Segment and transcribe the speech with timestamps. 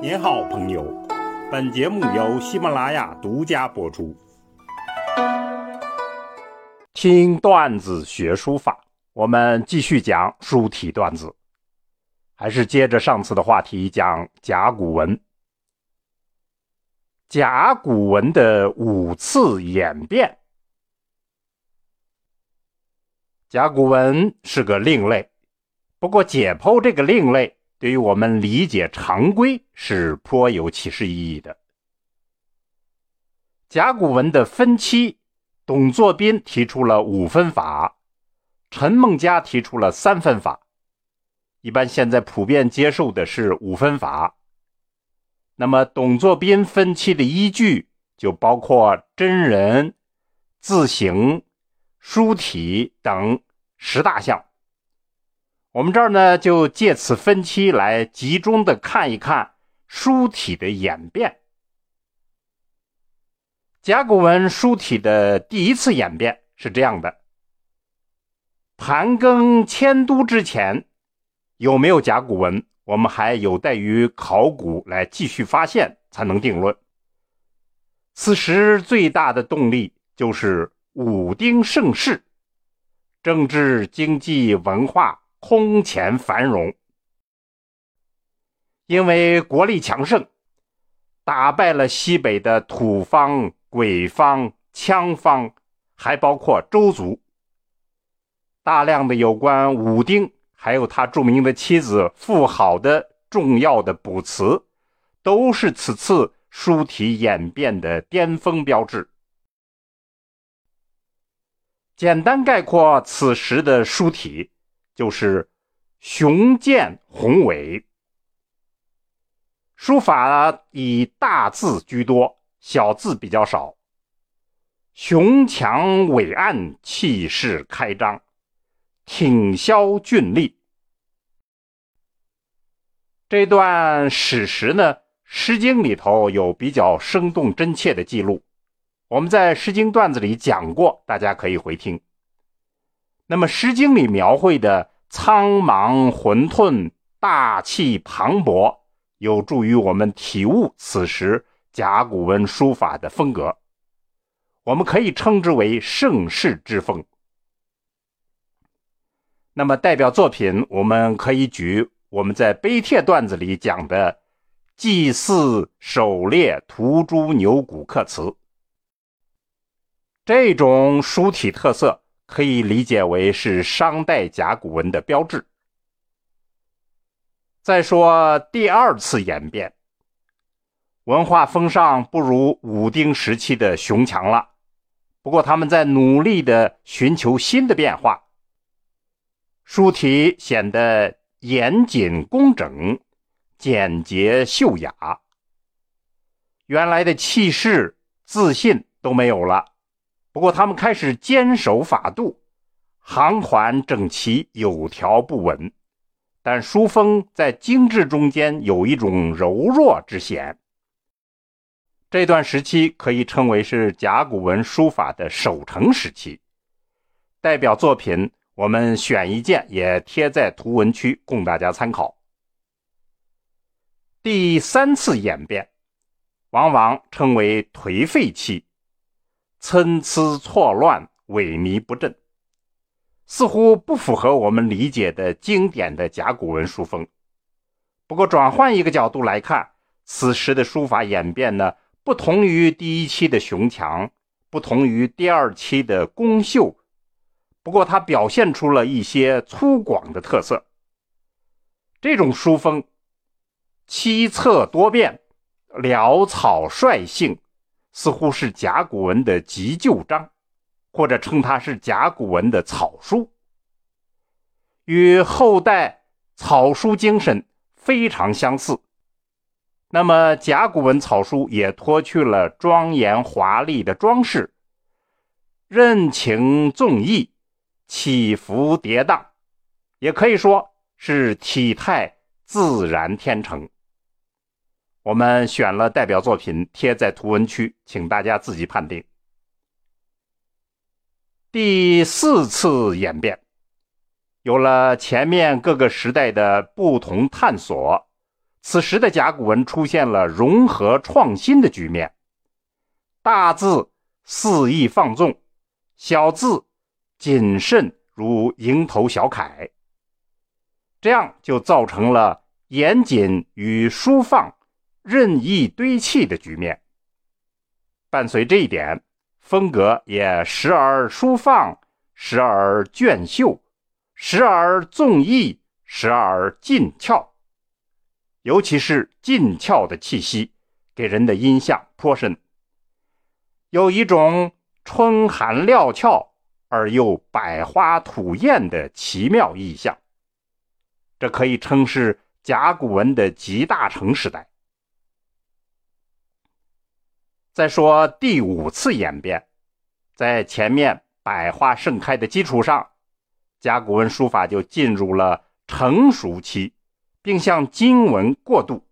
[0.00, 0.84] 您好，朋友。
[1.50, 4.16] 本节目由喜马拉雅独家播出。
[6.92, 8.80] 听段子学书法，
[9.12, 11.34] 我们继续讲书体段子，
[12.36, 15.20] 还是接着上次的话题讲甲骨文。
[17.28, 20.38] 甲骨文的五次演变。
[23.48, 25.28] 甲骨文是个另类，
[25.98, 27.57] 不过解剖这个另类。
[27.78, 31.56] 对于我们理解常规是颇有启示意义的。
[33.68, 35.18] 甲骨文的分期，
[35.64, 37.98] 董作宾提出了五分法，
[38.70, 40.60] 陈梦家提出了三分法，
[41.60, 44.36] 一般现在普遍接受的是五分法。
[45.56, 49.94] 那么，董作宾分期的依据就包括真人、
[50.60, 51.42] 字形、
[51.98, 53.42] 书体等
[53.76, 54.44] 十大项。
[55.78, 59.52] 我们这儿呢，就借此分期来集中的看一看
[59.86, 61.38] 书体的演变。
[63.80, 67.18] 甲骨文书体的第一次演变是这样的：
[68.76, 70.84] 盘庚迁都之前
[71.58, 76.76] 有没有甲骨文，我们还有待于考古来继续发现才能定论。
[78.14, 82.24] 此时最大的动力就是武丁盛世，
[83.22, 85.20] 政治、经济、文化。
[85.40, 86.74] 空前繁荣，
[88.86, 90.26] 因为国力强盛，
[91.22, 95.52] 打败了西北的土方、鬼方、羌方，
[95.94, 97.20] 还包括周族。
[98.64, 104.66] 大量的有关武丁，还有他著名的妻子妇好的重要的卜辞，
[105.22, 109.08] 都是此次书体演变的巅峰标志。
[111.96, 114.50] 简单概括此时的书体。
[114.98, 115.48] 就是
[116.00, 117.86] 雄健宏伟，
[119.76, 123.76] 书法以大字居多，小字比较少。
[124.94, 128.20] 雄强伟岸，气势开张，
[129.04, 130.58] 挺削峻立。
[133.28, 138.42] 这段史实呢，《诗经》里头有比较生动真切的记录，
[139.06, 142.00] 我们在《诗经》段子里讲过，大家可以回听。
[143.30, 146.90] 那么，《诗经》里描绘的苍茫混沌、
[147.20, 148.78] 大气磅礴，
[149.18, 153.58] 有助于我们体悟此时甲骨文书法的风格。
[154.64, 157.04] 我们可以称之为盛世之风。
[159.52, 164.10] 那么，代表作品我们可以举我们在碑帖段子里讲的
[164.74, 168.22] 《祭祀狩猎屠猪牛骨刻辞》，
[170.24, 172.00] 这种书体特色。
[172.28, 175.46] 可以理解为是商代甲骨文的标志。
[177.62, 179.72] 再说第二次演变，
[181.04, 184.50] 文化风尚不如武丁时期的雄强了。
[185.22, 188.22] 不过他们在努力的寻求新的变化，
[189.64, 193.00] 书体显得严谨工整、
[193.56, 194.94] 简洁秀雅，
[196.66, 197.96] 原来的气势、
[198.26, 199.72] 自信都没有了。
[200.38, 202.38] 不过，他们开始坚守法度，
[203.00, 205.72] 行环整齐，有条不紊。
[206.44, 210.56] 但书风在精致中间有一种柔弱之嫌。
[212.08, 216.40] 这段时期可以称为是甲骨文书法的守成时期。
[217.40, 222.16] 代表作品，我们选一件也贴在图文区供大家参考。
[224.22, 225.68] 第三次演变，
[226.50, 228.64] 往往称为颓废期。
[229.58, 232.14] 参差错乱，萎靡不振，
[233.26, 237.06] 似乎不符合我们理解的经典的甲骨文书风。
[238.06, 239.70] 不过，转换一个角度来看，
[240.04, 244.10] 此时的书法演变呢，不同于第一期的雄强，
[244.48, 246.74] 不同于第二期的宫秀。
[247.62, 250.64] 不过，它表现出了一些粗犷的特色。
[252.00, 252.84] 这种书风，
[253.86, 255.20] 七策多变，
[255.82, 257.38] 潦草率性。
[258.00, 260.30] 似乎是甲骨文的急救章，
[260.92, 263.32] 或者称它是甲骨文的草书，
[264.84, 266.02] 与后代
[266.36, 268.78] 草书精神非常相似。
[269.90, 274.54] 那么，甲骨文草书也脱去了庄严华丽的装饰，
[275.66, 277.32] 任情纵逸，
[277.88, 279.20] 起伏跌宕，
[279.98, 283.68] 也可以说是体态自然天成。
[285.08, 289.02] 我们选了代表作品贴在图文区，请大家自己判定。
[291.50, 293.40] 第四次演变，
[294.42, 298.06] 有了前面各个时代的不同探索，
[298.60, 302.12] 此时的甲骨文出现了融合创新的局面，
[303.22, 303.88] 大字
[304.24, 305.40] 肆意放纵，
[305.96, 306.62] 小字
[307.18, 309.70] 谨慎如蝇头小楷，
[311.00, 314.54] 这样就造成了严谨与疏放
[315.02, 316.82] 任意堆砌的局面。
[318.10, 319.02] 伴随这一点，
[319.40, 321.78] 风格也时而疏放，
[322.14, 323.62] 时而隽秀，
[324.14, 327.34] 时而纵逸，时而劲俏。
[328.42, 330.52] 尤其是劲俏的气息，
[330.94, 332.36] 给人的印象颇深，
[333.70, 334.52] 有一种
[334.84, 336.32] 春寒料峭
[336.68, 339.98] 而又百花吐艳的奇妙意象。
[341.18, 344.47] 这可以称是甲骨文的集大成时代。
[347.58, 349.48] 再说第五次演变，
[350.14, 352.86] 在前面百花盛开的基础上，
[353.58, 356.72] 甲骨文书法就进入了成熟期。
[357.20, 358.86] 并向金文过渡，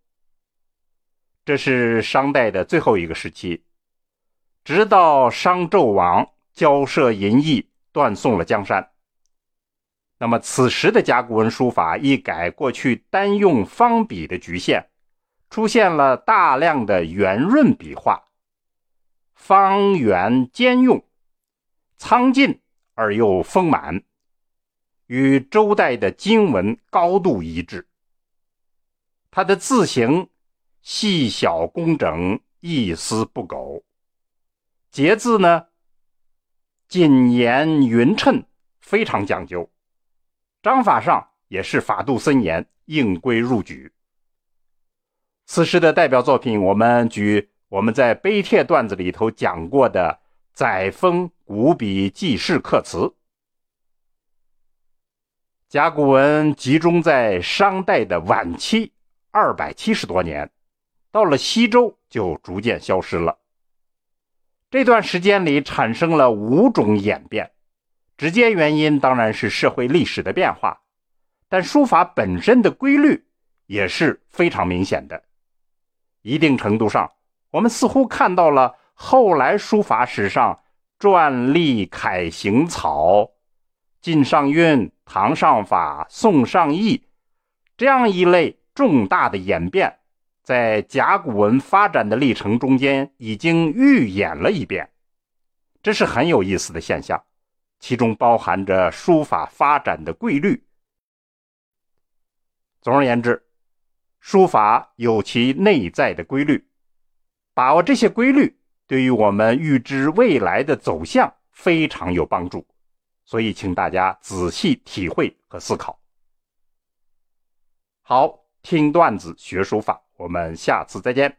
[1.45, 3.63] 这是商代的最后一个时期，
[4.65, 8.91] 直到商纣王交涉淫逸，断送了江山。
[10.19, 14.85] 那么，此时的甲骨文书法一改过去单用方笔的局限，
[15.51, 18.25] 出现了大量的圆润笔画，
[19.37, 21.05] 方圆兼用，
[21.99, 22.61] 苍劲
[22.95, 24.03] 而又丰满，
[25.07, 27.87] 与周代的金文高度一致。
[29.31, 30.31] 它的字形
[30.81, 33.85] 细小工整，一丝不苟；
[34.91, 35.67] 节字呢
[36.89, 38.43] 谨严匀称，
[38.81, 39.71] 非常讲究。
[40.63, 43.93] 章法上也是法度森严，应规入矩。
[45.45, 50.21] 此时的代表作品，我们举我们在碑帖段子里头讲过的
[50.53, 53.13] 载沣古笔记事刻词。
[55.69, 58.93] 甲骨文集中在商代的晚期。
[59.33, 60.51] 二百七十多年，
[61.11, 63.37] 到了西周就逐渐消失了。
[64.71, 67.51] 这段时间里产生了五种演变，
[68.17, 70.81] 直接原因当然是社会历史的变化，
[71.51, 73.27] 但书法本身的规律
[73.67, 75.23] 也是非常明显的。
[76.23, 77.13] 一定程度上，
[77.57, 80.61] 我们似乎看到了后来书法史上
[80.99, 83.31] 篆隶楷行草、
[84.03, 87.07] 晋上韵、唐上法、宋上意
[87.77, 88.59] 这样一类。
[88.75, 90.01] 重大的演变，
[90.43, 94.91] 在甲骨文发展的历程中间已经预演了一遍，
[95.83, 97.25] 这是很有意思的现象，
[97.79, 100.63] 其中包含着书法发展的规律。
[102.83, 103.43] 总而言之，
[104.21, 106.63] 书法有其内在的规律，
[107.57, 108.55] 把握这些规律，
[108.87, 112.67] 对于我们预知未来的走向非常有帮助，
[113.25, 115.99] 所以请大家仔细体会和思考。
[118.03, 118.43] 好。
[118.63, 121.39] 听段子学书法，我们下次再见。